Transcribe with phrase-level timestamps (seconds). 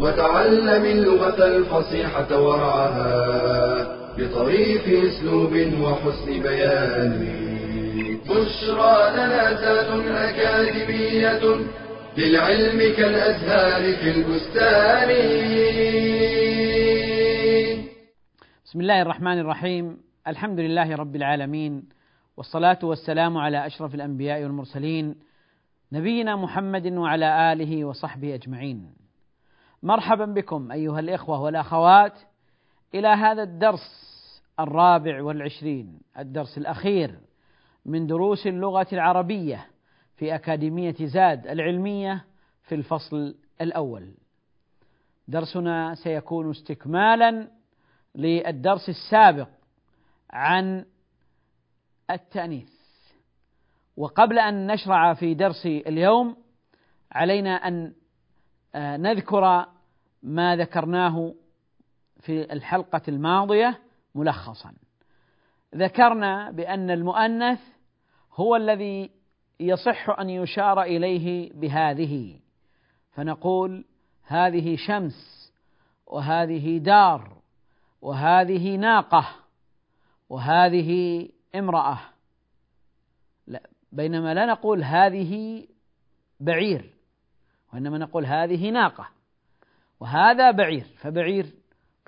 [0.00, 3.12] وتعلم اللغة الفصيحة ورعاها
[4.18, 5.52] بطريف أسلوب
[5.82, 7.12] وحسن بيان.
[8.24, 11.42] بشرى لنا زاد أكاديمية
[12.18, 15.08] للعلم كالأزهار في البستان.
[18.64, 19.96] بسم الله الرحمن الرحيم.
[20.28, 21.82] الحمد لله رب العالمين.
[22.36, 25.14] والصلاة والسلام على أشرف الأنبياء والمرسلين
[25.92, 28.99] نبينا محمد وعلى آله وصحبه أجمعين.
[29.82, 32.18] مرحبا بكم أيها الإخوة والأخوات
[32.94, 34.10] إلى هذا الدرس
[34.60, 37.20] الرابع والعشرين الدرس الأخير
[37.86, 39.66] من دروس اللغة العربية
[40.16, 42.24] في أكاديمية زاد العلمية
[42.62, 44.14] في الفصل الأول.
[45.28, 47.48] درسنا سيكون استكمالا
[48.14, 49.48] للدرس السابق
[50.30, 50.84] عن
[52.10, 52.70] التأنيث.
[53.96, 56.36] وقبل أن نشرع في درس اليوم
[57.12, 57.92] علينا أن
[58.76, 59.66] نذكر
[60.22, 61.34] ما ذكرناه
[62.20, 63.78] في الحلقة الماضية
[64.14, 64.72] ملخصا.
[65.74, 67.60] ذكرنا بأن المؤنث
[68.34, 69.10] هو الذي
[69.60, 72.40] يصح أن يشار إليه بهذه.
[73.10, 73.84] فنقول
[74.22, 75.52] هذه شمس
[76.06, 77.36] وهذه دار
[78.02, 79.28] وهذه ناقة
[80.28, 81.98] وهذه امرأة.
[83.46, 83.62] لا
[83.92, 85.66] بينما لا نقول هذه
[86.40, 86.99] بعير.
[87.72, 89.08] وإنما نقول هذه ناقة.
[90.00, 91.46] وهذا بعير فبعير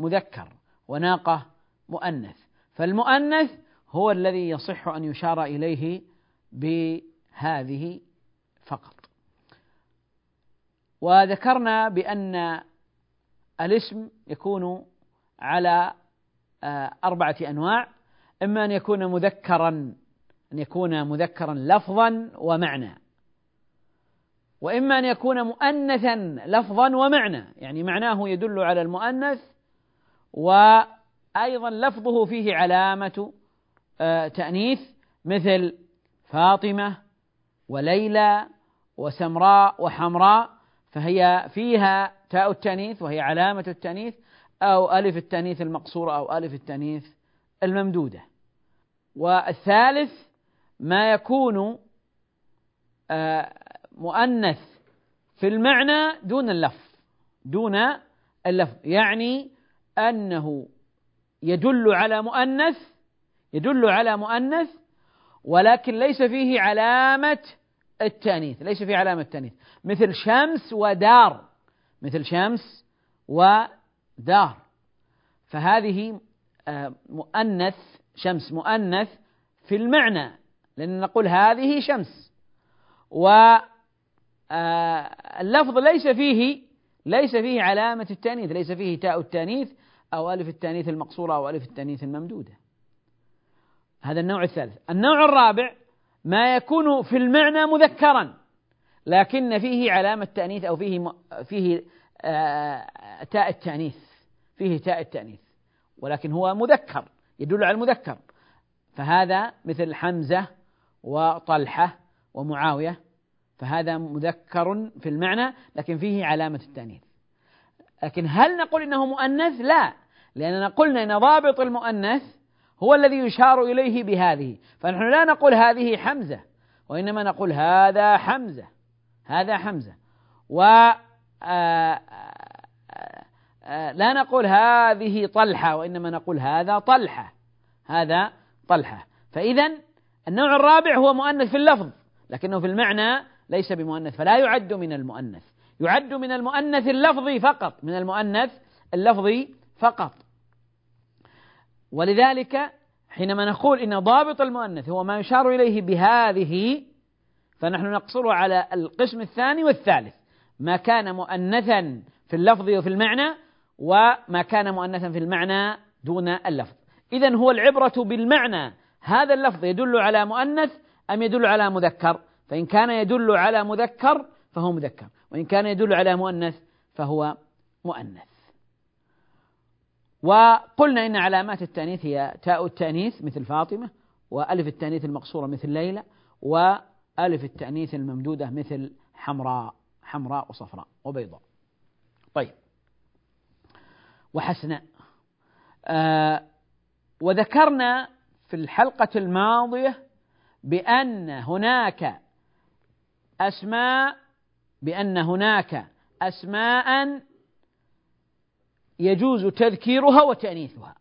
[0.01, 0.49] مذكر
[0.89, 1.47] وناقة
[1.89, 2.37] مؤنث.
[2.73, 3.51] فالمؤنث
[3.91, 6.03] هو الذي يصح أن يشار إليه
[6.53, 8.01] بهذه
[8.67, 8.95] فقط.
[11.01, 12.61] وذكرنا بأن
[13.61, 14.87] الاسم يكون
[15.41, 15.93] على
[16.65, 17.89] آه، أربعة أنواع.
[18.43, 19.69] إما أن يكون مذكرا
[20.53, 23.02] أن يكون مذكرا لفظا ومعنى.
[24.63, 26.15] وإما أن يكون مؤنثا
[26.47, 29.41] لفظا ومعنى يعني معناه يدل على المؤنث
[30.33, 33.33] وأيضا لفظه فيه علامة
[34.01, 34.81] آه، تأنيث
[35.25, 35.79] مثل
[36.25, 36.99] فاطمة
[37.69, 38.47] وليلى
[38.97, 40.51] وسمراء وحمراء
[40.91, 44.15] فهي فيها تاء التأنيث وهي علامة التأنيث
[44.63, 47.07] أو ألف التأنيث المقصورة أو ألف التأنيث
[47.63, 48.25] الممدودة.
[49.17, 50.13] والثالث
[50.81, 51.79] ما يكون
[53.11, 53.62] آه،
[53.97, 54.59] مؤنث
[55.37, 56.93] في المعنى دون اللفظ
[57.45, 57.77] دون
[58.47, 58.77] اللفظ.
[58.85, 59.51] يعني
[59.99, 60.69] أنه
[61.43, 62.77] يدل على مؤنث
[63.53, 64.69] يدل على مؤنث
[65.45, 67.39] ولكن ليس فيه علامة
[68.03, 69.53] التأنيث ليس فيه علامة التأنيث.
[69.85, 71.45] مثل شمس ودار
[72.03, 72.87] مثل شمس
[73.29, 74.57] ودار.
[75.47, 76.21] فهذه
[76.69, 77.77] آه، مؤنث
[78.15, 79.09] شمس مؤنث
[79.69, 80.31] في المعنى
[80.77, 82.33] لأن نقول هذه شمس.
[83.11, 83.72] واللفظ
[84.53, 85.43] آه،
[85.81, 86.63] ليس فيه
[87.07, 89.73] ليس فيه علامة التأنيث ليس فيه تاء التأنيث
[90.15, 92.53] أو ألف التأنيث المقصورة أو ألف التأنيث الممدودة.
[94.03, 94.79] هذا النوع الثالث.
[94.91, 95.75] النوع الرابع
[96.25, 98.35] ما يكون في المعنى مذكرا
[99.07, 101.13] لكن فيه علامة تأنيث أو فيه
[101.45, 101.83] فيه
[102.23, 102.87] آه،
[103.31, 103.97] تاء التأنيث
[104.57, 105.41] فيه تاء التأنيث.
[105.99, 107.09] ولكن هو مذكر
[107.39, 108.19] يدل على المذكر.
[108.97, 110.49] فهذا مثل حمزة
[111.03, 111.99] وطلحة
[112.35, 113.01] ومعاوية
[113.59, 117.03] فهذا مذكر في المعنى لكن فيه علامة التأنيث.
[118.03, 119.93] لكن هل نقول إنه مؤنث؟ لا.
[120.35, 122.23] لأننا قلنا إن ضابط المؤنث
[122.83, 124.57] هو الذي يشار إليه بهذه.
[124.81, 126.41] فنحن لا نقول هذه حمزة
[126.89, 128.65] وإنما نقول هذا حمزة.
[129.25, 129.95] هذا حمزة.
[130.49, 130.97] و آه،
[131.43, 132.01] آه،
[133.65, 137.33] آه، لا نقول هذه طلحة وإنما نقول هذا طلحة.
[137.87, 138.33] هذا
[138.69, 139.07] طلحة.
[139.33, 139.71] فإذا
[140.29, 141.91] النوع الرابع هو مؤنث في اللفظ
[142.31, 145.43] لكنه في المعنى ليس بمؤنث فلا يعد من المؤنث.
[145.81, 148.51] يعد من المؤنث اللفظي فقط من المؤنث
[148.95, 150.13] اللفظي فقط.
[151.93, 152.73] ولذلك
[153.09, 156.83] حينما نقول إن ضابط المؤنث هو ما يشار إليه بهذه
[157.59, 160.15] فنحن نقصره على القسم الثاني والثالث.
[160.61, 163.35] ما كان مؤنثا في اللفظ وفي المعنى
[163.79, 166.75] وما كان مؤنثا في المعنى دون اللفظ.
[167.13, 168.75] اذا هو العبرة بالمعنى.
[169.01, 170.73] هذا اللفظ يدل على مؤنث
[171.11, 172.21] أم يدل على مذكر؟
[172.53, 176.61] فإن كان يدل على مذكر فهو مذكر وإن كان يدل على مؤنث
[176.95, 177.37] فهو
[177.85, 178.29] مؤنث.
[180.23, 183.91] وقلنا إن علامات التأنيث هي تاء التأنيث مثل فاطمة
[184.31, 186.03] وألف التأنيث المقصورة مثل ليلى
[186.43, 191.41] وألف التأنيث الممدودة مثل حمراء حمراء وصفراء وبيضاء.
[192.35, 192.53] طيب.
[194.35, 194.83] وحسناء
[195.87, 196.43] آه
[197.21, 198.09] وذكرنا
[198.49, 200.03] في الحلقة الماضية
[200.65, 202.21] بأن هناك
[203.49, 204.17] أسماء
[204.83, 205.87] بأن هناك
[206.23, 207.21] أسماء
[208.99, 210.95] يجوز تذكيرها وتأنيثها.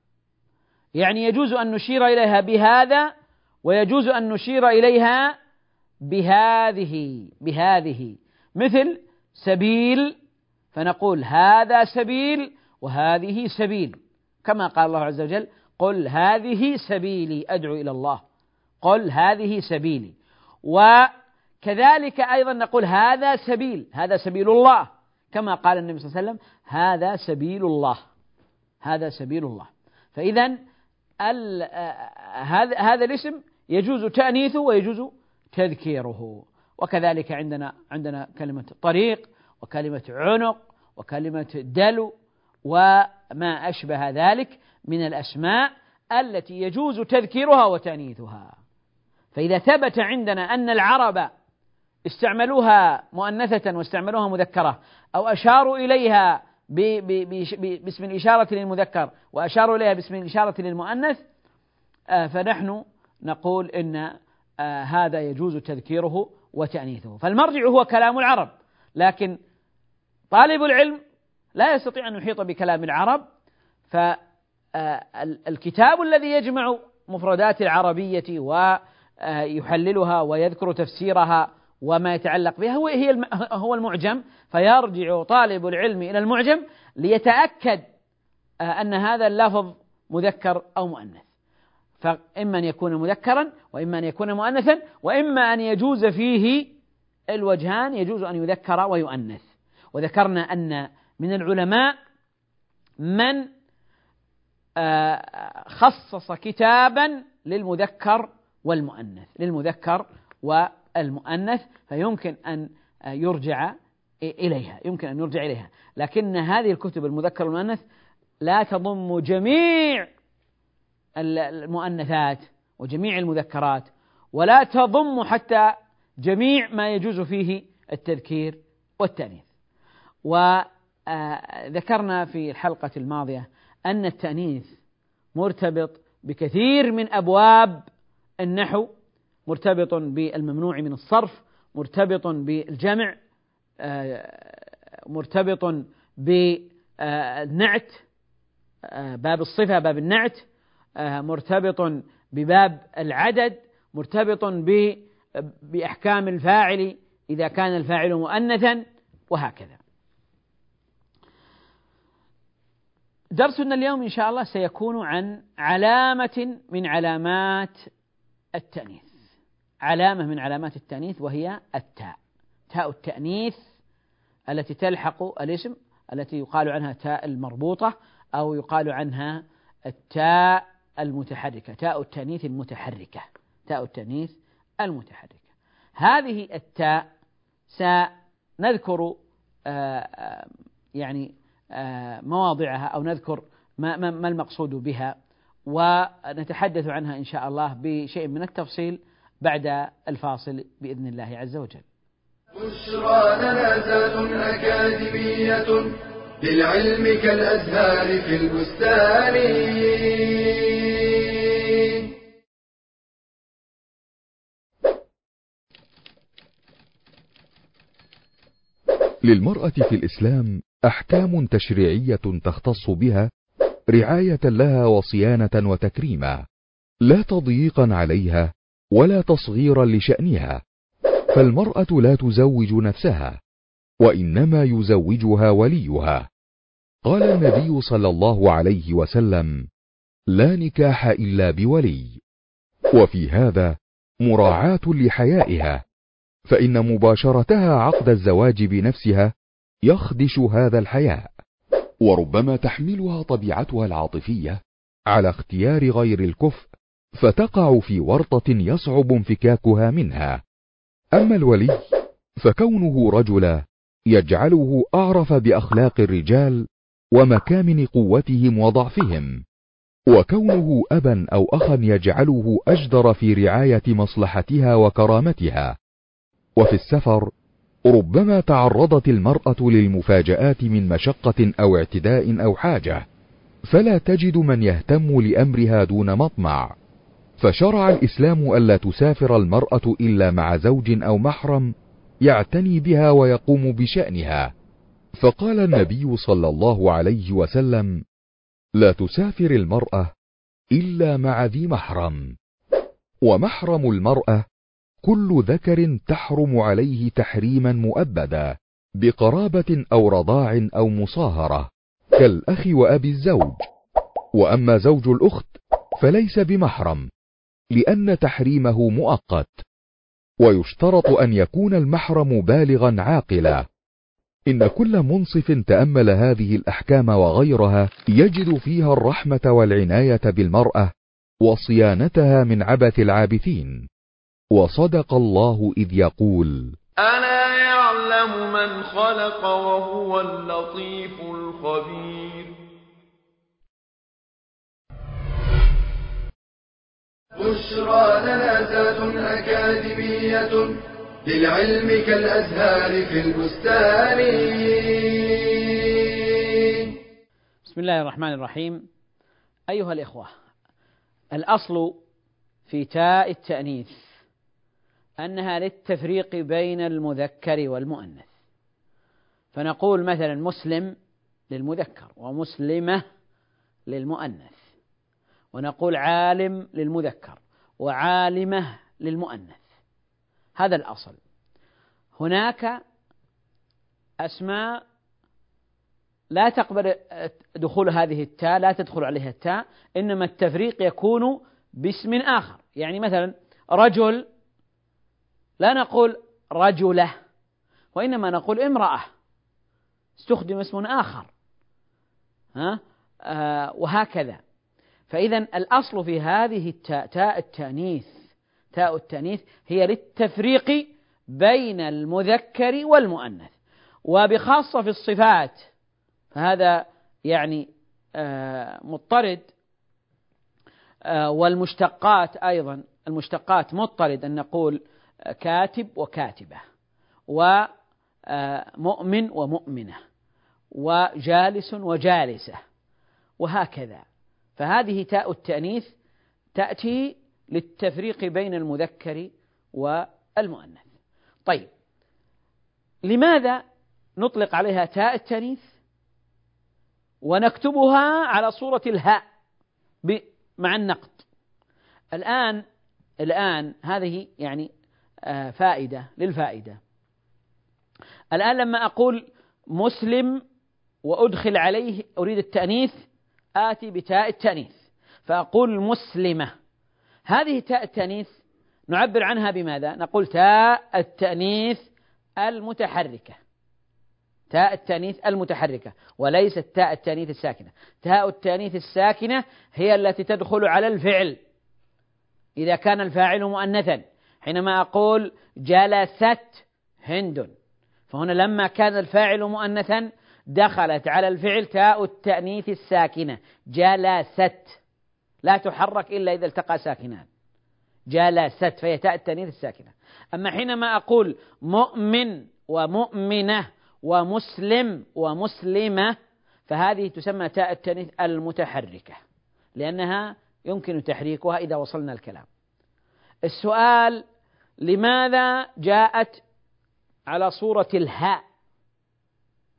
[0.94, 3.14] يعني يجوز أن نشير إليها بهذا
[3.64, 5.38] ويجوز أن نشير إليها
[6.02, 8.16] بهذه بهذه.
[8.56, 9.02] مثل
[9.34, 10.16] سبيل
[10.72, 12.52] فنقول هذا سبيل
[12.82, 13.96] وهذه سبيل.
[14.46, 15.48] كما قال الله عز وجل
[15.80, 18.22] قل هذه سبيلي أدعو إلى الله.
[18.82, 20.14] قل هذه سبيلي.
[21.62, 24.88] وكذلك أيضا نقول هذا سبيل هذا سبيل الله.
[25.32, 27.98] كما قال النبي صلى الله عليه وسلم هذا سبيل الله
[28.82, 29.68] هذا سبيل الله.
[30.14, 30.58] فإذا
[32.32, 35.02] هذا هذا الاسم يجوز تأنيثه ويجوز
[35.52, 36.44] تذكيره.
[36.78, 39.30] وكذلك عندنا عندنا كلمة طريق
[39.62, 40.58] وكلمة عنق
[40.98, 42.14] وكلمة دلو
[42.64, 45.72] وما أشبه ذلك من الأسماء
[46.12, 48.56] التي يجوز تذكيرها وتأنيثها.
[49.32, 51.30] فإذا ثبت عندنا أن العرب
[52.06, 54.80] استعملوها مؤنثة واستعملوها مذكرة
[55.16, 61.20] أو أشاروا إليها باسم الإشارة للمذكر وأشاروا إليها باسم الإشارة للمؤنث
[62.10, 62.84] آه، فنحن
[63.22, 63.96] نقول إن
[64.60, 67.18] آه، هذا يجوز تذكيره وتأنيثه.
[67.18, 68.50] فالمرجع هو كلام العرب
[68.96, 69.38] لكن
[70.30, 71.00] طالب العلم
[71.54, 73.26] لا يستطيع أن يحيط بكلام العرب
[74.74, 76.78] فالكتاب الذي يجمع
[77.08, 81.50] مفردات العربية ويحللها ويذكر تفسيرها
[81.82, 84.24] وما يتعلق بها هو هي هو المعجم.
[84.52, 86.62] فيرجع طالب العلم إلى المعجم
[86.96, 87.82] ليتأكد
[88.62, 89.74] أن هذا اللفظ
[90.10, 91.22] مذكر أو مؤنث.
[92.00, 96.68] فإما أن يكون مذكرا وإما أن يكون مؤنثا وإما أن يجوز فيه
[97.30, 99.42] الوجهان يجوز أن يذكر ويؤنث.
[99.94, 100.90] وذكرنا أن
[101.20, 101.96] من العلماء
[103.00, 103.48] من
[104.78, 108.30] آه، خصص كتابا للمذكر
[108.64, 110.06] والمؤنث للمذكر
[110.44, 110.81] والمؤنث
[111.88, 112.70] فيمكن أن
[113.06, 113.74] يرجع
[114.24, 115.70] إليها يمكن أن يرجع إليها.
[115.98, 117.82] لكن هذه الكتب المذكر والمؤنث
[118.42, 120.08] لا تضم جميع
[121.18, 122.40] المؤنثات
[122.80, 123.90] وجميع المذكرات
[124.34, 125.74] ولا تضم حتى
[126.18, 128.58] جميع ما يجوز فيه التذكير
[129.00, 129.44] والتأنيث.
[130.24, 133.50] وذكرنا في الحلقة الماضية
[133.86, 134.74] أن التأنيث
[135.36, 137.84] مرتبط بكثير من أبواب
[138.40, 138.88] النحو
[139.48, 141.42] مرتبط بالممنوع من الصرف
[141.76, 143.16] مرتبط بالجمع
[145.08, 145.86] مرتبط
[146.18, 147.92] بالنعت
[148.94, 150.40] باب الصفة باب النعت
[150.98, 153.58] مرتبط بباب العدد
[153.94, 154.46] مرتبط
[155.62, 156.98] بأحكام الفاعل
[157.30, 158.86] إذا كان الفاعل مؤنثا
[159.30, 159.78] وهكذا.
[163.32, 167.78] درسنا اليوم إن شاء الله سيكون عن علامة من علامات
[168.56, 169.11] التأنيث.
[169.82, 172.16] علامة من علامات التأنيث وهي التاء.
[172.70, 173.56] تاء التأنيث
[174.50, 175.76] التي تلحق الاسم
[176.14, 177.98] التي يقال عنها تاء المربوطة
[178.36, 179.44] أو يقال عنها
[179.86, 180.66] التاء
[181.00, 183.22] المتحركة تاء التأنيث المتحركة
[183.68, 184.32] تاء التأنيث
[184.82, 185.36] المتحركة.
[185.94, 187.12] هذه التاء
[187.68, 189.16] سنذكر
[189.68, 190.48] آه، آه،
[190.94, 191.36] يعني
[191.72, 193.44] آه، مواضعها أو نذكر
[193.78, 195.16] ما, ما المقصود بها
[195.66, 199.00] ونتحدث عنها إن شاء الله بشيء من التفصيل
[199.42, 201.82] بعد الفاصل بإذن الله عز وجل.
[202.56, 203.80] بشرى لنا
[204.56, 205.92] أكاديمية
[206.44, 209.82] للعلم كالأزهار في البستان.
[219.24, 223.30] للمرأة في الإسلام أحكام تشريعية تختص بها
[223.90, 226.46] رعاية لها وصيانة وتكريما
[227.02, 228.54] لا تضييقا عليها
[228.92, 230.62] ولا تصغيرا لشأنها
[231.36, 233.42] فالمرأة لا تزوج نفسها
[234.02, 236.30] وإنما يزوجها وليها.
[237.04, 239.68] قال النبي صلى الله عليه وسلم
[240.28, 242.22] لا نكاح إلا بولي.
[242.94, 243.78] وفي هذا
[244.22, 245.86] مراعاة لحيائها
[246.50, 249.34] فإن مباشرتها عقد الزواج بنفسها
[249.84, 251.32] يخدش هذا الحياء
[252.00, 254.62] وربما تحملها طبيعتها العاطفية
[255.08, 256.68] على اختيار غير الكفء
[257.20, 260.44] فتقع في ورطة يصعب انفكاكها منها.
[261.14, 261.80] أما الولي
[262.44, 263.66] فكونه رجلا
[264.06, 266.68] يجعله أعرف بأخلاق الرجال
[267.14, 269.44] ومكامن قوتهم وضعفهم
[270.08, 275.78] وكونه أبا أو أخا يجعله أجدر في رعاية مصلحتها وكرامتها.
[276.56, 277.30] وفي السفر
[277.86, 283.08] ربما تعرضت المرأة للمفاجآت من مشقة أو اعتداء أو حاجة
[283.72, 286.76] فلا تجد من يهتم لأمرها دون مطمع.
[287.42, 291.74] فشرع الإسلام ألا تسافر المرأة إلا مع زوج أو محرم
[292.22, 294.54] يعتني بها ويقوم بشأنها.
[295.22, 298.04] فقال النبي صلى الله عليه وسلم
[298.74, 300.12] لا تسافر المرأة
[300.72, 302.36] إلا مع ذي محرم.
[303.22, 304.46] ومحرم المرأة
[305.02, 308.58] كل ذكر تحرم عليه تحريما مؤبدا
[308.96, 311.70] بقرابة أو رضاع أو مصاهرة
[312.12, 313.54] كالأخ وأبي الزوج.
[314.34, 315.58] وأما زوج الأخت
[316.02, 317.10] فليس بمحرم.
[317.72, 319.50] لأن تحريمه مؤقت.
[320.40, 323.66] ويشترط أن يكون المحرم بالغا عاقلا.
[324.48, 330.92] إن كل منصف تأمل هذه الأحكام وغيرها يجد فيها الرحمة والعناية بالمرأة
[331.42, 333.88] وصيانتها من عبث العابثين.
[334.52, 342.61] وصدق الله إذ يقول ألا يعلم من خلق وهو اللطيف الخبير؟
[347.40, 350.54] بشرى لنا ذات أكاديمية
[351.28, 354.18] للعلم كالأزهار في البستان.
[357.66, 358.88] بسم الله الرحمن الرحيم.
[359.70, 360.28] أيها الإخوة
[361.34, 361.94] الأصل
[362.68, 363.92] في تاء التأنيث
[365.20, 368.26] أنها للتفريق بين المذكر والمؤنث.
[369.52, 370.96] فنقول مثلا مسلم
[371.52, 373.04] للمذكر ومسلمة
[373.88, 374.61] للمؤنث.
[375.54, 377.40] ونقول عالم للمذكر
[377.80, 379.62] وعالمة للمؤنث.
[380.56, 381.18] هذا الأصل.
[382.20, 382.84] هناك
[384.20, 384.86] أسماء
[386.30, 386.96] لا تقبل
[387.56, 389.66] دخول هذه التاء لا تدخل عليها التاء
[389.98, 391.42] إنما التفريق يكون
[391.74, 392.62] باسم آخر.
[392.76, 393.34] يعني مثلا
[393.72, 394.28] رجل
[395.60, 396.16] لا نقول
[396.52, 397.16] رجلة
[397.96, 399.02] وإنما نقول امرأة.
[400.20, 401.26] استخدم اسم آخر.
[402.56, 402.80] ها؟
[403.22, 404.40] آه وهكذا.
[405.12, 408.08] فإذا الأصل في هذه التاء تاء التأنيث
[408.74, 410.88] تاء التأنيث هي للتفريق
[411.28, 413.52] بين المذكر والمؤنث.
[414.04, 415.62] وبخاصة في الصفات
[416.30, 416.86] فهذا
[417.24, 417.70] يعني
[418.16, 419.40] آه، مضطرد
[421.04, 424.82] آه، والمشتقات أيضا المشتقات مضطرد أن نقول
[425.40, 426.62] كاتب وكاتبة
[427.28, 427.70] ومؤمن
[429.30, 429.98] آه، ومؤمنة
[430.72, 432.54] وجالس وجالسة
[433.40, 434.11] وهكذا.
[434.62, 435.88] فهذه تاء التأنيث
[436.54, 437.18] تأتي
[437.50, 439.30] للتفريق بين المذكر
[439.74, 440.88] والمؤنث.
[441.46, 441.70] طيب
[443.04, 443.64] لماذا
[444.18, 445.60] نطلق عليها تاء التأنيث؟
[447.22, 449.24] ونكتبها على صورة الهاء
[450.58, 451.26] مع النقط.
[452.14, 452.64] الآن
[453.20, 454.72] الآن هذه يعني
[455.24, 456.82] آه، فائدة للفائدة.
[458.34, 459.32] الآن لما أقول
[459.68, 460.42] مسلم
[461.04, 462.94] وأدخل عليه أريد التأنيث
[463.56, 464.76] آتي بتاء التأنيث.
[465.24, 466.52] فأقول مسلمة.
[467.26, 468.30] هذه تاء التأنيث
[468.88, 471.80] نعبر عنها بماذا؟ نقول تاء التأنيث
[472.38, 473.34] المتحركة.
[474.50, 477.72] تاء التأنيث المتحركة وليست تاء التأنيث الساكنة.
[478.02, 479.44] تاء التأنيث الساكنة
[479.74, 481.38] هي التي تدخل على الفعل.
[482.58, 484.02] إذا كان الفاعل مؤنثا
[484.42, 486.66] حينما أقول جلست
[487.04, 487.50] هند.
[488.08, 490.12] فهنا لما كان الفاعل مؤنثا
[490.54, 493.38] دخلت على الفعل تاء التأنيث الساكنة.
[493.68, 494.82] جلست.
[495.44, 497.26] لا تحرك إلا إذا التقى ساكنان
[498.08, 499.92] جلست فهي تاء التأنيث الساكنة.
[500.34, 503.70] أما حينما أقول مؤمن ومؤمنة
[504.04, 506.18] ومسلم ومسلمة
[506.66, 509.14] فهذه تسمى تاء التأنيث المتحركة
[509.76, 512.46] لأنها يمكن تحريكها إذا وصلنا الكلام.
[513.44, 514.24] السؤال
[514.78, 516.44] لماذا جاءت
[517.28, 518.51] على صورة الهاء؟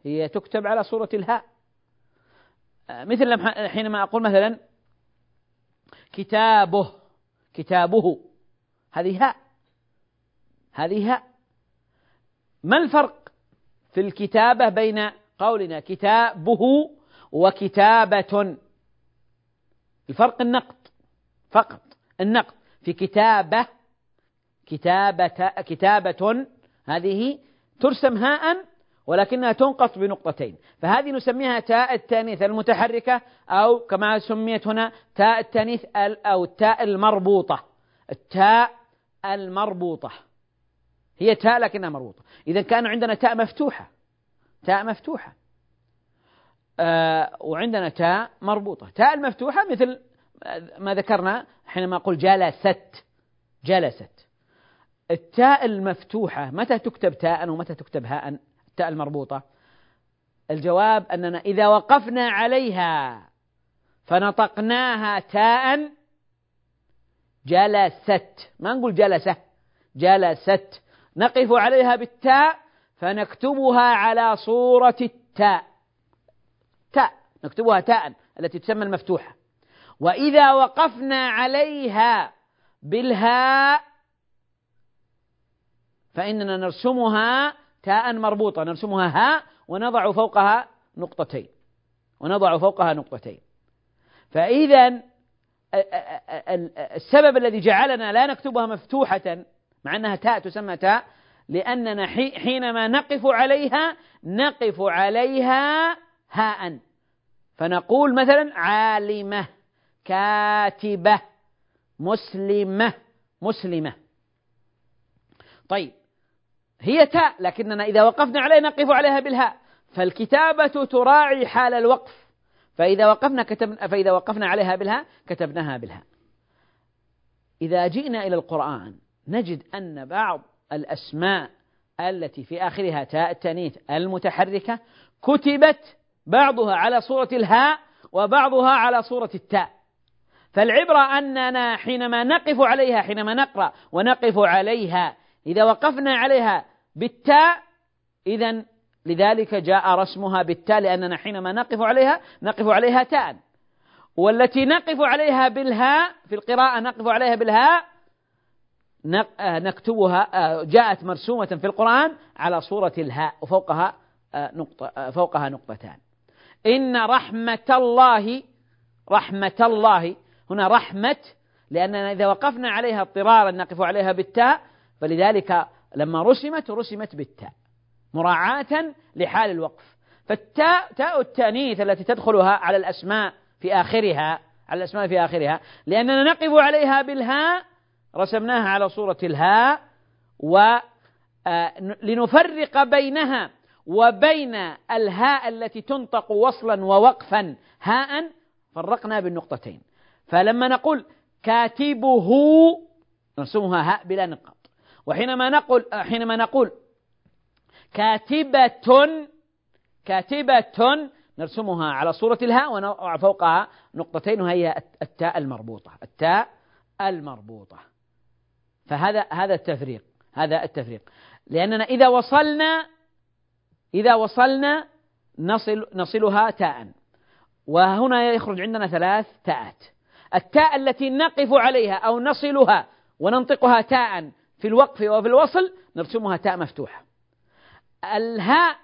[0.04, 1.44] هي تكتب على صورة الهاء.
[2.90, 4.58] مثل حينما أقول مثلا
[6.12, 6.92] كتابه
[7.54, 8.24] كتابه.
[8.92, 9.36] هذه هاء.
[10.72, 11.22] هذه هاء.
[12.64, 13.32] ما الفرق
[13.92, 16.90] في الكتابة بين قولنا كتابه
[17.32, 18.56] وكتابة؟
[20.10, 20.92] الفرق النقط
[21.50, 21.82] فقط
[22.20, 23.68] النقط في كتابة
[24.66, 26.46] كتابة كتابة
[26.84, 27.38] هذه
[27.80, 28.64] ترسم هاء
[29.06, 30.56] ولكنها تنقص بنقطتين.
[30.78, 37.64] فهذه نسميها تاء التانيث المتحركة أو كما سميت هنا تاء التانيث أو التاء المربوطة.
[38.10, 38.70] التاء
[39.24, 40.10] المربوطة.
[41.18, 42.22] هي تاء لكنها مربوطة.
[42.46, 43.90] إذا كان عندنا تاء مفتوحة.
[44.64, 45.34] تاء مفتوحة.
[46.80, 48.90] آه وعندنا تاء مربوطة.
[48.94, 50.00] تاء المفتوحة مثل
[50.78, 53.04] ما ذكرنا حينما أقول جلست.
[53.64, 54.28] جلست.
[55.10, 58.38] التاء المفتوحة متى تكتب تاء ومتى تكتب هاء؟
[58.82, 59.42] التاء المربوطة.
[60.50, 63.28] الجواب أننا إذا وقفنا عليها
[64.04, 65.90] فنطقناها تاء
[67.46, 68.50] جلست.
[68.60, 69.36] ما نقول جلسة
[69.96, 70.82] جلست.
[71.16, 72.58] نقف عليها بالتاء
[72.96, 75.64] فنكتبها على صورة التاء.
[76.92, 77.12] تاء
[77.44, 79.34] نكتبها تاء التي تسمى المفتوحة.
[80.00, 82.32] وإذا وقفنا عليها
[82.82, 83.80] بالهاء
[86.14, 91.48] فإننا نرسمها تاء مربوطة نرسمها هاء ونضع فوقها نقطتين.
[92.20, 93.40] ونضع فوقها نقطتين.
[94.30, 95.02] فإذا
[96.78, 99.44] السبب الذي جعلنا لا نكتبها مفتوحة
[99.84, 101.04] مع أنها تاء تسمى تاء
[101.48, 105.96] لأننا حينما نقف عليها نقف عليها
[106.30, 106.78] هاء.
[107.56, 109.48] فنقول مثلا عالمة
[110.04, 111.20] كاتبة
[111.98, 112.94] مسلمة
[113.42, 113.94] مسلمة.
[115.68, 115.92] طيب
[116.82, 119.56] هي تاء لكننا إذا وقفنا عليها نقف عليها بالهاء.
[119.94, 122.26] فالكتابة تراعي حال الوقف.
[122.78, 126.02] فإذا وقفنا كتبنا فإذا وقفنا عليها بالهاء كتبناها بالهاء.
[127.62, 128.94] إذا جئنا إلى القرآن
[129.28, 130.40] نجد أن بعض
[130.72, 131.50] الأسماء
[132.00, 134.78] التي في آخرها تاء التانيث المتحركة
[135.22, 135.96] كتبت
[136.26, 137.78] بعضها على صورة الهاء
[138.12, 139.70] وبعضها على صورة التاء.
[140.52, 147.62] فالعبرة أننا حينما نقف عليها حينما نقرأ ونقف عليها إذا وقفنا عليها بالتاء.
[148.26, 148.64] إذا
[149.06, 153.36] لذلك جاء رسمها بالتاء لأننا حينما نقف عليها نقف عليها تاء.
[154.16, 157.84] والتي نقف عليها بالهاء في القراءة نقف عليها بالهاء
[159.40, 163.94] آه، نكتبها آه، جاءت مرسومة في القرآن على صورة الهاء وفوقها
[164.34, 165.96] آه، نقطة فوقها نقطتان.
[166.66, 168.42] إن رحمة الله
[169.10, 170.16] رحمة الله
[170.50, 171.16] هنا رحمة
[171.70, 174.60] لأننا إذا وقفنا عليها اضطرارا نقف عليها بالتاء
[175.00, 177.52] فلذلك لما رسمت رسمت بالتاء
[178.14, 179.96] مراعاة لحال الوقف.
[180.26, 186.52] فالتاء تاء التأنيث التي تدخلها على الأسماء في آخرها على الأسماء في آخرها لأننا نقف
[186.52, 187.64] عليها بالهاء
[188.16, 189.80] رسمناها على صورة الهاء
[191.46, 193.50] ولنفرق آه، بينها
[193.86, 194.54] وبين
[194.90, 198.30] الهاء التي تنطق وصلا ووقفا هاء
[198.74, 199.82] فرقنا بالنقطتين.
[200.26, 201.04] فلما نقول
[201.42, 202.30] كاتبه
[203.38, 204.61] نرسمها هاء بلا نقاط.
[205.06, 206.70] وحينما نقول حينما نقول
[207.94, 208.70] كاتبة
[210.04, 216.48] كاتبة نرسمها على صورة الهاء ونضع فوقها نقطتين وهي التاء المربوطة التاء
[217.00, 217.78] المربوطة.
[218.86, 221.02] فهذا هذا التفريق هذا التفريق.
[221.46, 222.86] لأننا إذا وصلنا
[223.94, 224.88] إذا وصلنا
[225.38, 226.88] نصل نصلها تاء.
[227.66, 229.84] وهنا يخرج عندنا ثلاث تاءات.
[230.34, 232.86] التاء التي نقف عليها أو نصلها
[233.20, 234.30] وننطقها تاء
[234.62, 237.04] في الوقف وفي الوصل نرسمها تاء مفتوحة.
[238.04, 238.76] الهاء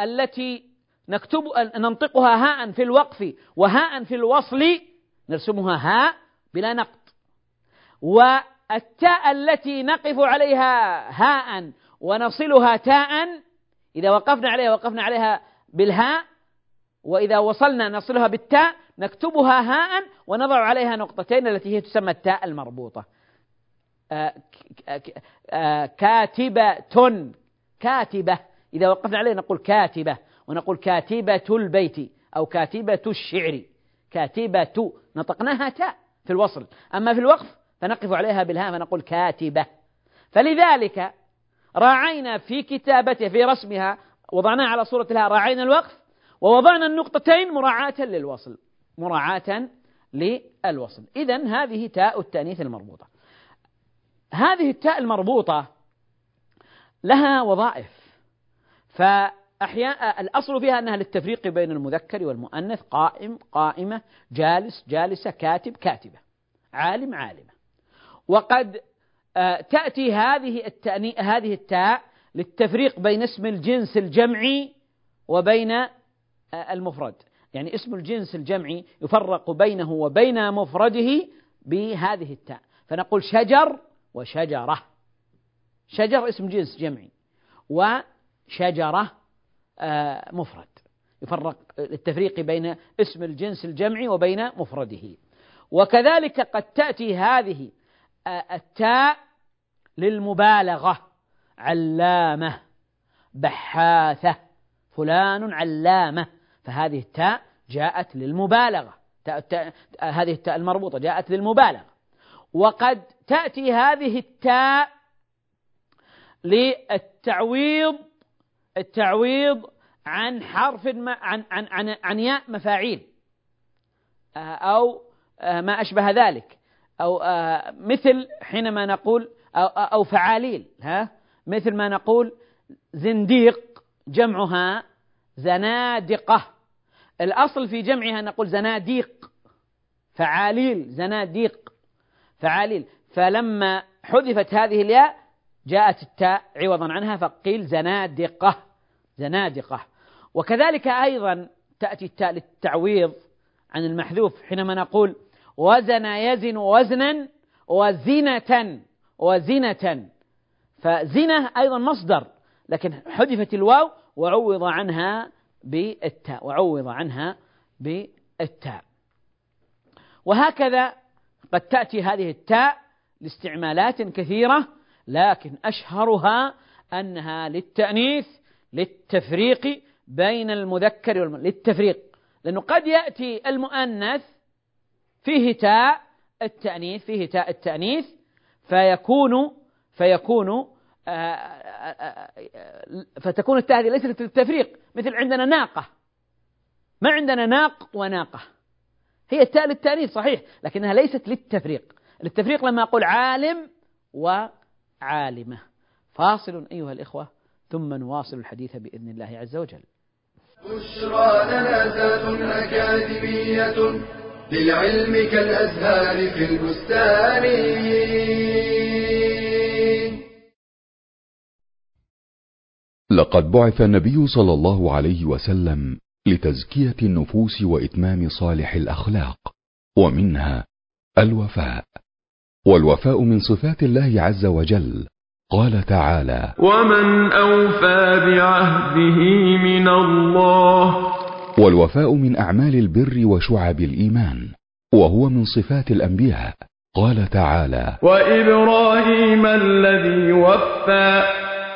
[0.00, 0.64] التي
[1.08, 1.44] نكتب
[1.76, 4.80] ننطقها هاء في الوقف وهاء في الوصل
[5.28, 6.14] نرسمها هاء
[6.54, 6.98] بلا نقط.
[8.02, 13.42] والتاء التي نقف عليها هاء ونصلها تاء
[13.96, 16.24] إذا وقفنا عليها وقفنا عليها بالهاء
[17.04, 23.15] وإذا وصلنا نصلها بالتاء نكتبها هاء ونضع عليها نقطتين التي هي تسمى التاء المربوطة.
[25.98, 26.76] كاتبة.
[27.80, 28.38] كاتبة.
[28.74, 33.60] إذا وقفنا عليه نقول كاتبة ونقول كاتبة البيت أو كاتبة الشعر.
[34.10, 36.66] كاتبة نطقناها تاء في الوصل.
[36.94, 39.66] أما في الوقف فنقف عليها بالهاء فنقول كاتبة.
[40.30, 41.12] فلذلك
[41.76, 43.98] راعينا في كتابته في رسمها
[44.32, 45.98] وضعناها على صورة الهاء راعينا الوقف
[46.40, 48.58] ووضعنا النقطتين مراعاة للوصل.
[48.98, 49.68] مراعاة
[50.14, 51.02] للوصل.
[51.16, 53.06] إذا هذه تاء التأنيث المربوطة.
[54.32, 55.66] هذه التاء المربوطة
[57.04, 57.90] لها وظائف.
[58.88, 66.18] فأحيانا الأصل فيها أنها للتفريق بين المذكر والمؤنث قائم قائمة جالس جالسة كاتب كاتبة.
[66.72, 67.50] عالم عالمة.
[68.28, 68.80] وقد
[69.36, 72.02] آه، تأتي هذه التأني هذه التاء
[72.34, 74.74] للتفريق بين اسم الجنس الجمعي
[75.28, 75.90] وبين آه،
[76.54, 77.14] المفرد.
[77.54, 81.28] يعني اسم الجنس الجمعي يفرق بينه وبين مفرده
[81.62, 82.60] بهذه التاء.
[82.88, 83.78] فنقول شجر
[84.16, 84.82] وشجرة.
[85.88, 87.10] شجر اسم جنس جمعي.
[87.68, 89.12] وشجرة
[89.78, 90.68] آه، مفرد.
[91.22, 95.16] يفرق التفريق بين اسم الجنس الجمعي وبين مفرده.
[95.70, 97.70] وكذلك قد تأتي هذه
[98.26, 99.16] آه، التاء
[99.98, 100.98] للمبالغة.
[101.58, 102.60] علامة.
[103.34, 104.36] بحاثة.
[104.90, 106.26] فلان علامة.
[106.64, 108.94] فهذه التاء جاءت للمبالغة.
[110.00, 111.84] هذه التاء المربوطة جاءت للمبالغة.
[112.52, 114.88] وقد تأتي هذه التاء
[116.44, 117.98] للتعويض
[118.76, 119.70] التعويض
[120.06, 123.06] عن حرف عن عن عن, عن ياء مفاعيل
[124.36, 125.02] آه، أو
[125.40, 126.58] آه، ما أشبه ذلك
[127.00, 131.10] أو آه، مثل حينما نقول أو, أو فعاليل ها؟
[131.46, 132.32] مثل ما نقول
[132.94, 134.82] زنديق جمعها
[135.36, 136.46] زنادقة.
[137.20, 139.30] الأصل في جمعها نقول زناديق
[140.14, 141.72] فعاليل زناديق
[142.38, 142.86] فعاليل.
[143.16, 145.16] فلما حذفت هذه الياء
[145.66, 148.56] جاءت التاء عوضا عنها فقيل زنادقة
[149.18, 149.86] زنادقة.
[150.34, 151.48] وكذلك أيضا
[151.80, 153.12] تأتي التاء للتعويض
[153.70, 155.16] عن المحذوف حينما نقول
[155.56, 157.28] وزن يزن وزنا
[157.68, 158.80] وزنة
[159.18, 160.08] وزنة.
[160.78, 162.26] فزنة أيضا مصدر
[162.68, 165.30] لكن حذفت الواو وعوض عنها
[165.64, 167.36] بالتاء وعوض عنها
[167.80, 168.84] بالتاء.
[170.24, 170.94] وهكذا
[171.52, 172.85] قد تأتي هذه التاء
[173.20, 174.68] لاستعمالات كثيرة
[175.08, 176.54] لكن أشهرها
[176.92, 178.26] أنها للتأنيث
[178.72, 181.98] للتفريق بين المذكر والمؤنث للتفريق.
[182.44, 184.22] لأنه قد يأتي المؤنث
[185.22, 186.00] فيه تاء
[186.42, 188.06] التأنيث فيه تاء التأنيث
[188.68, 189.52] فيكون
[189.92, 190.48] فيكون
[191.08, 194.78] آه، آه، آه، فتكون التاء هذه ليست للتفريق.
[194.94, 195.86] مثل عندنا ناقة.
[197.00, 198.40] ما عندنا ناق وناقة.
[199.30, 201.95] هي التاء للتأنيث صحيح لكنها ليست للتفريق.
[202.22, 203.70] للتفريق لما أقول عالم
[204.12, 205.60] وعالمة.
[206.12, 207.28] فاصل أيها الإخوة
[207.68, 209.82] ثم نواصل الحديث بإذن الله عز وجل.
[210.64, 213.76] بشرى لنا أكاديمية
[214.52, 217.44] للعلم كالأزهار في البستان.
[223.10, 229.38] لقد بعث النبي صلى الله عليه وسلم لتزكية النفوس وإتمام صالح الأخلاق
[229.98, 230.66] ومنها
[231.18, 231.84] الوفاء.
[232.66, 235.06] والوفاء من صفات الله عز وجل.
[235.50, 239.18] قال تعالى ومن أوفى بعهده
[239.62, 241.12] من الله
[241.58, 244.48] والوفاء من أعمال البر وشعب الإيمان
[244.94, 246.54] وهو من صفات الأنبياء.
[246.96, 251.22] قال تعالى وإبراهيم الذي وفى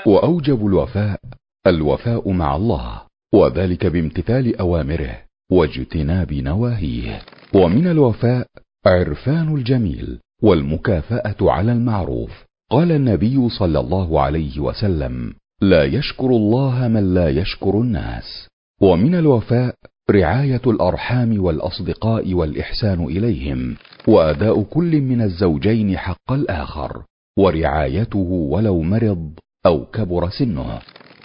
[0.07, 1.21] وأوجب الوفاء
[1.67, 3.03] الوفاء مع الله
[3.35, 5.17] وذلك بامتثال أوامره
[5.53, 7.23] واجتناب نواهيه.
[7.55, 8.47] ومن الوفاء
[8.87, 12.45] عرفان الجميل والمكافأة على المعروف.
[12.71, 18.49] قال النبي صلى الله عليه وسلم لا يشكر الله من لا يشكر الناس.
[18.81, 19.75] ومن الوفاء
[20.11, 23.77] رعاية الأرحام والأصدقاء والإحسان إليهم
[24.09, 27.03] وأداء كل من الزوجين حق الآخر
[27.39, 29.31] ورعايته ولو مرض
[29.67, 30.79] أو كبر سنه.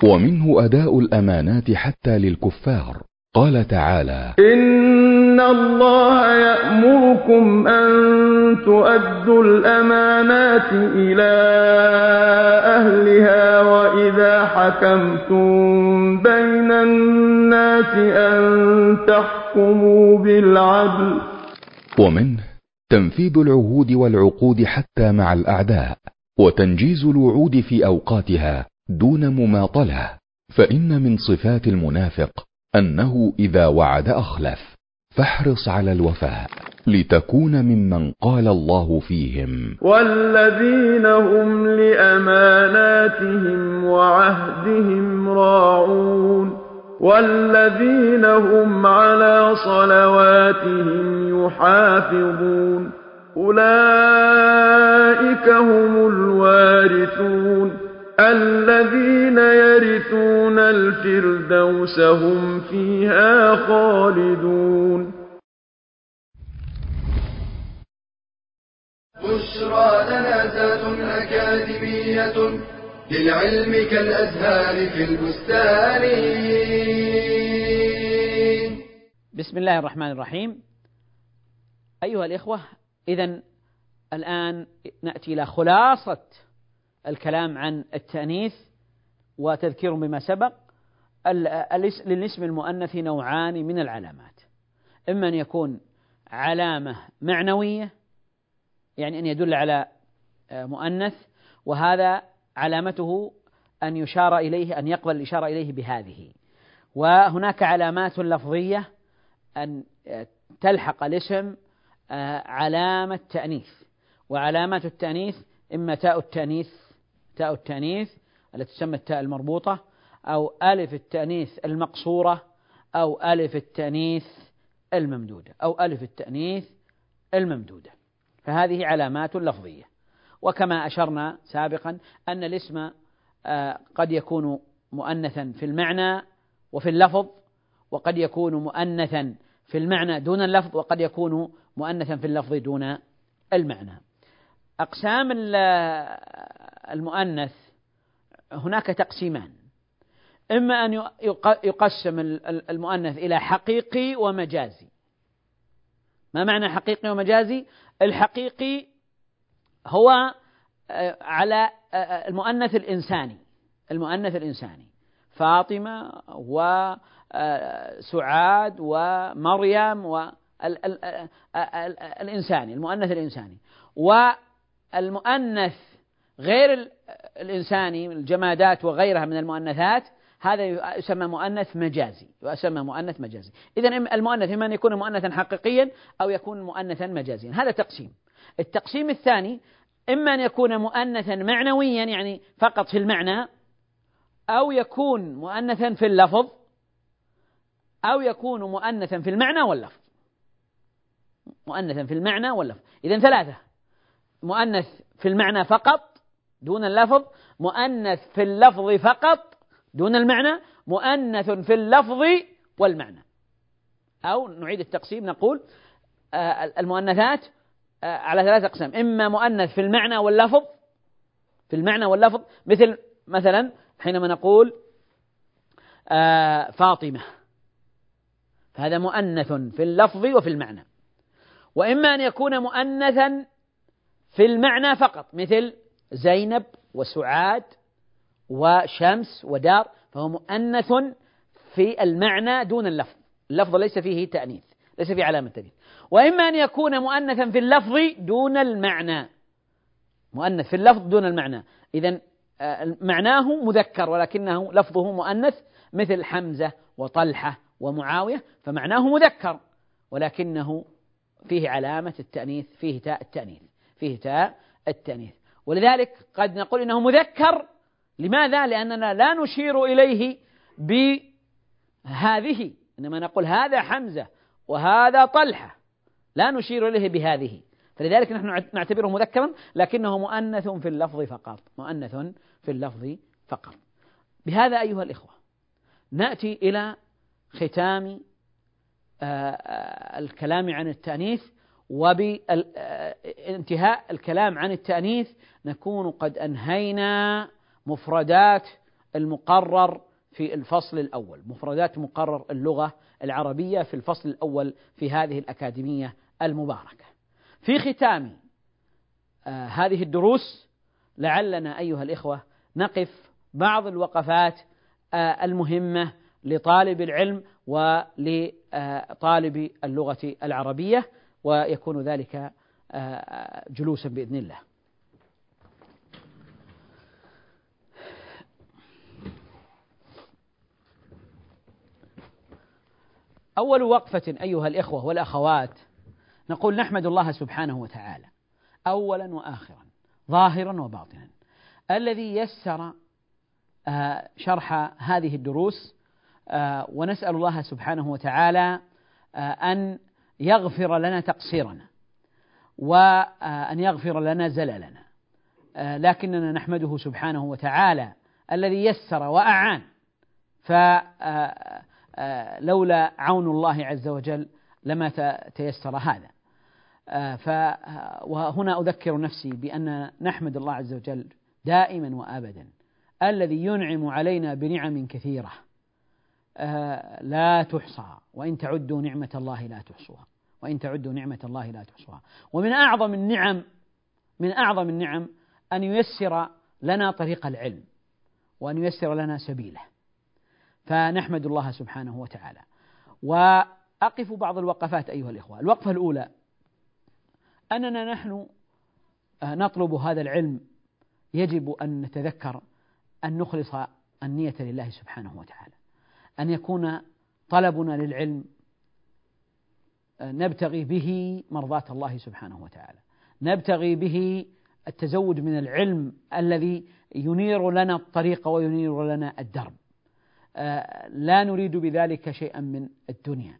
[0.04, 3.04] ومنه أداء الأمانات حتى للكفار.
[3.36, 7.92] قال تعالى إن الله يأمركم أن
[8.66, 11.34] تؤدوا الأمانات إلى
[12.78, 15.48] أهلها وإذا حكمتم
[16.24, 21.22] بين الناس أن تحكموا بالعدل
[22.00, 22.44] ومنه
[22.90, 25.98] تنفيذ العهود والعقود حتى مع الأعداء
[26.40, 30.10] وتنجيز الوعود في أوقاتها دون مماطلة
[30.56, 32.32] فإن من صفات المنافق
[32.78, 34.76] أنه إذا وعد أخلف
[35.16, 36.50] فاحرص على الوفاء
[36.88, 39.78] لتكون ممن قال الله فيهم.
[39.82, 43.06] والذين هم لأماناتهم
[43.86, 46.58] وعهدهم راعون
[47.00, 52.92] والذين هم على صلواتهم يحافظون
[53.38, 54.70] أولئك
[55.50, 57.85] هم الوارثون.
[58.20, 65.14] الذين يرثون الفردوس هم فيها خالدون.
[69.16, 72.60] بشرى لنا ذات أكاديمية
[73.12, 76.02] للعلم كالأزهار في البستان.
[79.34, 80.62] بسم الله الرحمن الرحيم.
[82.04, 82.60] أيها الإخوة
[83.08, 83.42] إذا
[84.14, 84.68] الآن
[85.04, 86.22] نأتي إلى خلاصة
[87.08, 88.54] الكلام عن التأنيث
[89.38, 90.54] وتذكير بما سبق
[92.06, 94.42] للاسم المؤنث نوعان من العلامات.
[95.10, 95.80] إما أن يكون
[96.28, 97.90] علامة معنوية
[98.98, 99.88] يعني أن يدل على
[100.52, 101.14] آه، مؤنث
[101.66, 102.22] وهذا
[102.58, 103.34] علامته
[103.84, 106.32] أن يشار إليه أن يقبل الإشارة إليه بهذه.
[106.96, 108.90] وهناك علامات لفظية
[109.58, 110.28] أن آه،
[110.62, 111.56] تلحق الاسم
[112.12, 113.70] آه، علامة تأنيث.
[114.30, 115.36] وعلامات التأنيث
[115.74, 116.85] إما تاء التأنيث
[117.36, 118.12] تاء التأنيث
[118.56, 119.84] التي تسمى التاء المربوطة
[120.26, 122.44] أو ألف التأنيث المقصورة
[122.96, 124.26] أو ألف التأنيث
[124.94, 126.66] الممدودة أو ألف التأنيث
[127.34, 127.92] الممدودة.
[128.44, 129.84] فهذه علامات لفظية.
[130.42, 131.98] وكما أشرنا سابقا
[132.30, 132.90] أن الاسم
[133.46, 134.60] آه، قد يكون
[134.92, 136.22] مؤنثا في المعنى
[136.72, 137.28] وفي اللفظ
[137.92, 139.36] وقد يكون مؤنثا
[139.68, 142.98] في المعنى دون اللفظ وقد يكون مؤنثا في اللفظ دون
[143.54, 144.02] المعنى.
[144.80, 145.32] أقسام
[146.90, 147.54] المؤنث
[148.52, 149.52] هناك تقسيمان.
[150.52, 150.94] إما أن
[151.64, 152.20] يقسم
[152.70, 154.88] المؤنث إلى حقيقي ومجازي.
[156.34, 157.66] ما معنى حقيقي ومجازي؟
[158.02, 158.86] الحقيقي
[159.88, 160.36] هو
[160.92, 163.38] آه، على آه، آه، المؤنث الإنساني.
[163.92, 164.88] المؤنث الإنساني.
[165.32, 166.22] فاطمة
[167.34, 173.58] وسعاد ومريم والإنساني المؤنث الإنساني.
[173.96, 175.95] والمؤنث
[176.40, 176.92] غير
[177.38, 180.04] الإنساني الجمادات وغيرها من المؤنثات
[180.42, 183.52] هذا يسمى مؤنث مجازي يسمى مؤنث مجازي.
[183.78, 187.52] إذا المؤنث إما أن يكون مؤنثا حقيقيا أو يكون مؤنثا مجازيا.
[187.52, 188.14] هذا تقسيم.
[188.60, 189.60] التقسيم الثاني
[190.10, 193.48] إما أن يكون مؤنثا معنويا يعني فقط في المعنى
[194.50, 196.50] أو يكون مؤنثا في اللفظ
[198.06, 200.00] أو يكون مؤنثا في المعنى واللفظ.
[201.68, 202.82] مؤنثا في المعنى واللفظ.
[203.04, 203.58] إذا ثلاثة.
[204.44, 204.86] مؤنث
[205.20, 206.15] في المعنى فقط
[206.66, 207.24] دون اللفظ
[207.60, 209.40] مؤنث في اللفظ فقط
[209.94, 212.22] دون المعنى مؤنث في اللفظ
[212.80, 213.26] والمعنى.
[214.26, 215.62] أو نعيد التقسيم نقول
[216.34, 217.46] آه، المؤنثات
[218.04, 218.96] آه، على ثلاث أقسام.
[218.96, 220.64] إما مؤنث في المعنى واللفظ
[221.70, 222.98] في المعنى واللفظ مثل
[223.28, 224.74] مثلا حينما نقول
[226.10, 227.22] آه، فاطمة.
[228.74, 230.86] فهذا مؤنث في اللفظ وفي المعنى.
[231.76, 233.46] وإما أن يكون مؤنثا
[234.32, 235.74] في المعنى فقط مثل
[236.12, 236.64] زينب
[236.94, 237.64] وسعاد
[238.50, 240.94] وشمس ودار فهو مؤنث
[241.76, 243.16] في المعنى دون اللفظ.
[243.52, 244.64] اللفظ ليس فيه تأنيث
[245.00, 245.74] ليس فيه علامة تأنيث.
[246.12, 249.30] وإما أن يكون مؤنثا في اللفظ دون المعنى.
[250.34, 251.64] مؤنث في اللفظ دون المعنى.
[251.96, 252.20] إذا
[252.62, 255.54] آه، معناه مذكر ولكنه لفظه مؤنث
[255.94, 259.60] مثل حمزة وطلحة ومعاوية فمعناه مذكر
[260.12, 260.86] ولكنه
[261.50, 263.62] فيه علامة التأنيث فيه تاء التأنيث
[263.96, 264.56] فيه تاء
[264.88, 265.34] التأنيث.
[265.66, 267.68] ولذلك قد نقول إنه مذكر.
[268.20, 270.38] لماذا؟ لأننا لا نشير إليه
[270.78, 274.28] بهذه إنما نقول هذا حمزة
[274.68, 275.78] وهذا طلحة.
[276.36, 277.62] لا نشير إليه بهذه.
[277.96, 281.60] فلذلك نحن نعتبره مذكرا لكنه مؤنث في اللفظ فقط.
[281.78, 282.16] مؤنث
[282.64, 283.16] في اللفظ
[283.48, 283.76] فقط.
[284.46, 285.30] بهذا أيها الإخوة
[286.12, 286.96] نأتي إلى
[287.50, 288.20] ختام
[289.22, 291.44] آه، آه، الكلام عن التأنيث
[293.26, 295.32] وبانتهاء الكلام عن التأنيث
[295.66, 297.48] نكون قد أنهينا
[297.86, 298.68] مفردات
[299.16, 307.06] المقرر في الفصل الأول مفردات مقرر اللغة العربية في الفصل الأول في هذه الأكاديمية المباركة.
[307.62, 308.38] في ختام
[309.48, 310.68] آه هذه الدروس
[311.18, 312.42] لعلنا أيها الإخوة
[312.76, 314.60] نقف بعض الوقفات
[315.14, 321.10] آه المهمة لطالب العلم ولطالب اللغة العربية
[321.44, 322.52] ويكون ذلك
[323.70, 324.60] جلوسا بإذن الله.
[333.58, 335.80] أول وقفة أيها الإخوة والأخوات
[336.50, 338.26] نقول نحمد الله سبحانه وتعالى
[338.88, 339.86] أولا وآخرا
[340.32, 341.28] ظاهرا وباطنا
[341.92, 342.94] الذي يسر
[343.88, 345.96] آه، شرح هذه الدروس
[346.48, 348.80] آه، ونسأل الله سبحانه وتعالى
[349.36, 350.00] آه، أن
[350.40, 351.86] يغفر لنا تقصيرنا.
[352.78, 355.06] وأن يغفر لنا زللنا
[355.78, 358.14] لكننا نحمده سبحانه وتعالى
[358.52, 359.82] الذي يسر وأعان.
[360.64, 360.72] ف
[362.18, 364.48] آه، لولا عون الله عز وجل
[364.84, 365.10] لما
[365.56, 366.30] تيسر هذا.
[367.10, 371.28] آه، وهنا أذكر نفسي بأن نحمد الله عز وجل
[371.66, 372.68] دائما وأبدا
[373.24, 375.52] الذي ينعم علينا بنعم كثيرة.
[376.58, 380.26] آه، لا تحصى وإن تعدوا نعمة الله لا تحصوها.
[380.62, 382.22] وإن تعدوا نعمة الله لا تحصوها.
[382.54, 383.64] ومن أعظم النعم
[384.40, 385.30] من أعظم النعم
[385.74, 386.50] أن ييسر
[386.82, 387.84] لنا طريق العلم
[388.60, 389.82] وأن ييسر لنا سبيله.
[390.86, 392.60] فنحمد الله سبحانه وتعالى.
[393.24, 395.60] وأقف بعض الوقفات أيها الإخوة.
[395.60, 396.30] الوقفة الأولى
[397.72, 398.48] أننا نحن
[399.44, 400.60] آه، نطلب هذا العلم.
[401.34, 402.62] يجب أن نتذكر
[403.24, 403.76] أن نخلص
[404.24, 405.74] النية لله سبحانه وتعالى.
[406.40, 407.02] أن يكون
[407.50, 408.44] طلبنا للعلم
[410.22, 413.00] نبتغي به مرضاة الله سبحانه وتعالى.
[413.42, 414.46] نبتغي به
[414.88, 419.74] التزود من العلم الذي ينير لنا الطريق وينير لنا الدرب.
[420.56, 423.60] آه، لا نريد بذلك شيئا من الدنيا.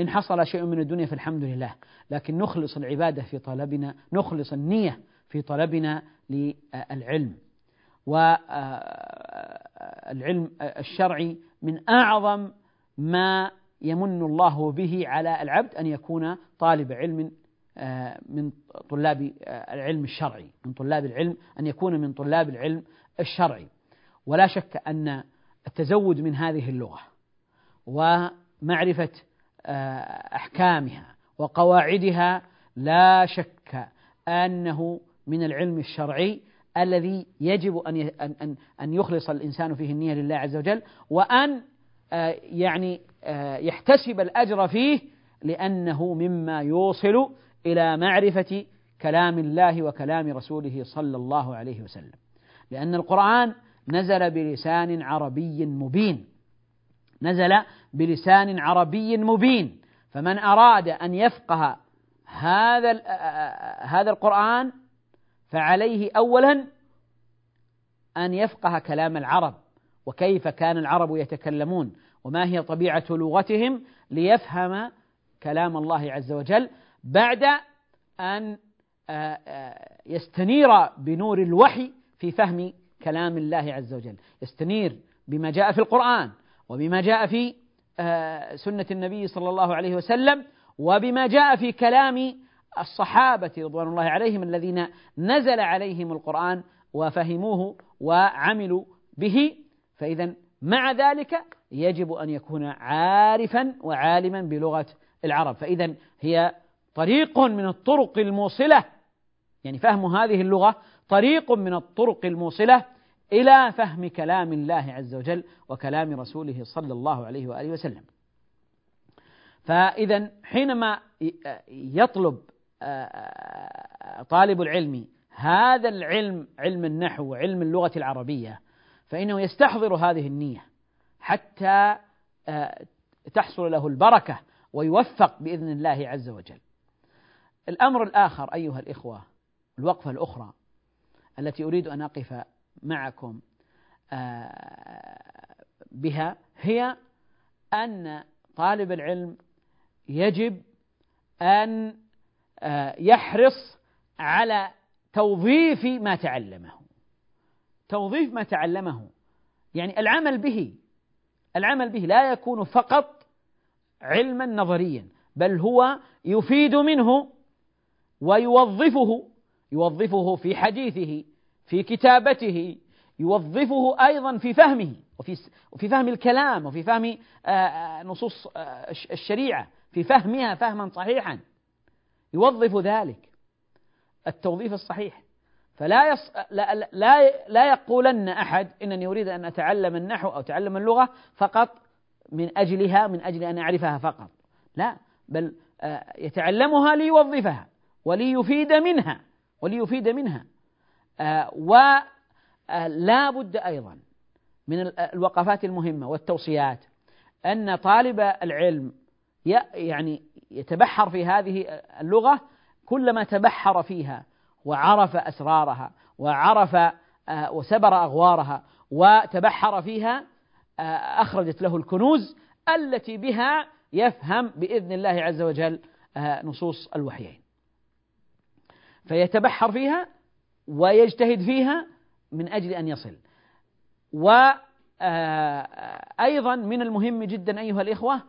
[0.00, 1.74] إن حصل شيء من الدنيا فالحمد لله.
[2.10, 7.36] لكن نخلص العبادة في طلبنا نخلص النية في طلبنا للعلم.
[10.06, 12.50] والعلم الشرعي من أعظم
[12.98, 13.50] ما
[13.86, 17.30] يمن الله به على العبد أن يكون طالب علم
[17.78, 18.50] آه، من
[18.90, 22.82] طلاب آه، العلم الشرعي من طلاب العلم أن يكون من طلاب العلم
[23.20, 23.66] الشرعي.
[24.26, 25.22] ولا شك أن
[25.66, 26.98] التزود من هذه اللغة
[27.86, 29.08] ومعرفة
[29.66, 30.00] آه،
[30.36, 32.42] أحكامها وقواعدها
[32.76, 33.88] لا شك
[34.28, 36.40] أنه من العلم الشرعي
[36.76, 41.62] الذي يجب أن أن أن يخلص الإنسان فيه النية لله عز وجل وأن
[42.42, 43.00] يعني
[43.60, 45.00] يحتسب الأجر فيه
[45.42, 47.34] لأنه مما يوصل
[47.66, 48.64] إلى معرفة
[49.02, 52.12] كلام الله وكلام رسوله صلى الله عليه وسلم.
[52.70, 53.54] لأن القرآن
[53.88, 56.26] نزل بلسان عربي مبين.
[57.22, 57.50] نزل
[57.92, 59.80] بلسان عربي مبين.
[60.10, 61.76] فمن أراد أن يفقه
[62.26, 63.02] هذا
[63.80, 64.72] هذا القرآن
[65.48, 66.66] فعليه أولا
[68.16, 69.54] أن يفقه كلام العرب.
[70.06, 71.92] وكيف كان العرب يتكلمون
[72.24, 74.92] وما هي طبيعة لغتهم ليفهم
[75.42, 76.70] كلام الله عز وجل
[77.04, 77.44] بعد
[78.20, 78.58] أن
[79.10, 84.16] آه، آه، يستنير بنور الوحي في فهم كلام الله عز وجل.
[84.42, 84.96] يستنير
[85.28, 86.30] بما جاء في القرآن
[86.68, 87.54] وبما جاء في
[88.00, 90.44] آه، سنة النبي صلى الله عليه وسلم
[90.78, 92.36] وبما جاء في كلام
[92.78, 94.86] الصحابة رضوان الله عليهم الذين
[95.18, 98.84] نزل عليهم القرآن وفهموه وعملوا
[99.16, 99.65] به.
[99.96, 104.86] فإذا مع ذلك يجب أن يكون عارفا وعالما بلغة
[105.24, 105.54] العرب.
[105.54, 106.54] فإذا هي
[106.94, 108.84] طريق من الطرق الموصلة
[109.64, 110.76] يعني فهم هذه اللغة
[111.08, 112.84] طريق من الطرق الموصلة
[113.32, 118.04] إلى فهم كلام الله عز وجل وكلام رسوله صلى الله عليه وآله وسلم.
[119.62, 120.98] فإذا حينما
[121.68, 122.38] يطلب
[124.28, 128.60] طالب العلم هذا العلم علم النحو وعلم اللغة العربية
[129.08, 130.64] فإنه يستحضر هذه النية
[131.20, 131.96] حتى
[133.34, 134.40] تحصل له البركة
[134.72, 136.60] ويوفق بإذن الله عز وجل.
[137.68, 139.22] الأمر الآخر أيها الإخوة
[139.78, 140.52] الوقفة الأخرى
[141.38, 142.44] التي أريد أن أقف
[142.82, 143.40] معكم
[144.12, 145.54] آه،
[145.90, 146.96] بها هي
[147.74, 148.24] أن
[148.56, 149.36] طالب العلم
[150.08, 150.62] يجب
[151.42, 151.96] أن
[152.58, 153.78] آه، يحرص
[154.18, 154.70] على
[155.12, 156.85] توظيف ما تعلمه.
[157.88, 159.08] توظيف ما تعلمه.
[159.74, 160.74] يعني العمل به
[161.56, 163.26] العمل به لا يكون فقط
[164.00, 167.32] علما نظريا بل هو يفيد منه
[168.20, 169.28] ويوظفه
[169.72, 171.24] يوظفه في حديثه
[171.66, 172.76] في كتابته
[173.18, 175.36] يوظفه أيضا في فهمه وفي
[175.72, 181.38] وفي فهم الكلام وفي فهم آه، آه، نصوص آه، الشريعة في فهمها فهما صحيحا.
[182.34, 183.28] يوظف ذلك.
[184.26, 185.25] التوظيف الصحيح.
[185.76, 186.32] فلا يص...
[186.50, 191.68] لا, لا لا يقولن أحد إنني أريد أن أتعلم النحو أو اتعلم اللغة فقط
[192.32, 194.30] من أجلها من أجل أن أعرفها فقط.
[194.76, 194.96] لا
[195.28, 195.54] بل
[196.18, 197.66] يتعلمها ليوظفها
[198.04, 199.20] وليفيد منها
[199.62, 200.44] وليفيد منها.
[201.20, 203.98] آه، ولا بد أيضا
[204.68, 206.84] من الوقفات المهمة والتوصيات.
[207.46, 208.92] أن طالب العلم
[209.74, 212.40] يعني يتبحر في هذه اللغة
[212.86, 214.24] كلما تبحر فيها
[214.66, 216.74] وعرف أسرارها وعرف
[217.28, 220.26] آه، وسبر أغوارها وتبحر فيها
[220.80, 222.36] آه، أخرجت له الكنوز
[222.68, 225.80] التي بها يفهم بإذن الله عز وجل
[226.44, 227.42] نصوص الوحيين.
[229.04, 230.08] فيتبحر فيها
[230.68, 231.86] ويجتهد فيها
[232.32, 233.16] من أجل أن يصل.
[234.12, 234.62] وأيضا
[236.52, 238.22] آه، من المهم جدا أيها الإخوة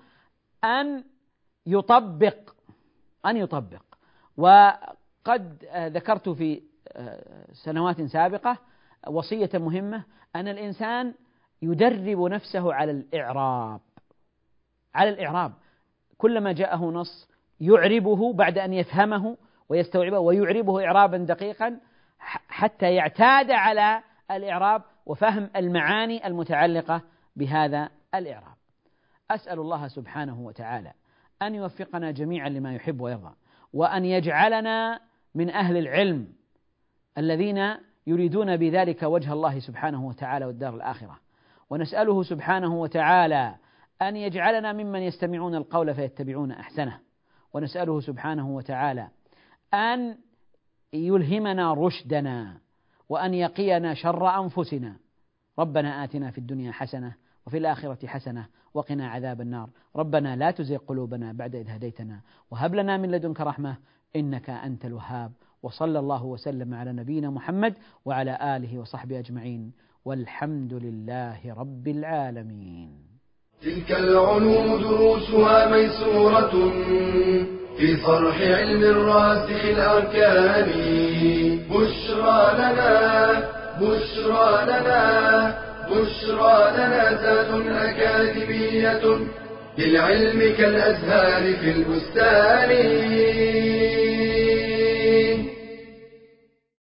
[0.64, 1.04] أن
[1.66, 2.56] يطبق
[3.26, 3.82] أن يطبق.
[5.28, 6.62] وقد ذكرت في
[6.92, 8.58] آه، سنوات سابقة
[9.08, 10.04] وصية مهمة
[10.36, 11.14] أن الإنسان
[11.62, 13.80] يدرب نفسه على الإعراب.
[14.96, 15.54] على الإعراب.
[16.18, 17.30] كلما جاءه نص
[17.60, 19.38] يعربه بعد أن يفهمه
[19.70, 21.80] ويستوعبه ويعربه إعرابا دقيقا
[22.48, 27.02] حتى يعتاد على الإعراب وفهم المعاني المتعلقة
[27.36, 28.56] بهذا الإعراب.
[29.32, 30.94] أسأل الله سبحانه وتعالى
[31.42, 33.34] أن يوفقنا جميعا لما يحب ويرضى
[33.74, 35.08] وأن يجعلنا
[35.38, 36.28] من أهل العلم
[37.18, 37.76] الذين
[38.08, 41.20] يريدون بذلك وجه الله سبحانه وتعالى والدار الآخرة.
[41.70, 43.56] ونسأله سبحانه وتعالى
[44.02, 47.00] أن يجعلنا ممن يستمعون القول فيتبعون أحسنه.
[47.54, 49.08] ونسأله سبحانه وتعالى
[49.74, 50.18] أن
[50.94, 52.58] يلهمنا رشدنا
[53.10, 54.96] وأن يقينا شر أنفسنا.
[55.60, 57.16] ربنا آتنا في الدنيا حسنة
[57.48, 59.70] وفي الآخرة حسنة وقنا عذاب النار.
[59.96, 62.22] ربنا لا تزغ قلوبنا بعد إذ هديتنا
[62.52, 63.78] وهب لنا من لدنك رحمة
[64.20, 65.32] إنك أنت الوهاب.
[65.64, 67.74] وصلى الله وسلم على نبينا محمد
[68.06, 69.72] وعلى آله وصحبه أجمعين.
[70.06, 72.90] والحمد لله رب العالمين.
[73.62, 76.72] تلك العلوم دروسها ميسورة
[77.78, 80.70] في صرح علم الراسخ الأركان.
[81.70, 83.50] بشرى لنا
[83.82, 85.58] بشرى لنا
[85.92, 89.04] بشرى لنا ذات أكاديمية.
[89.78, 92.72] للعلم كالأزهار في البستان.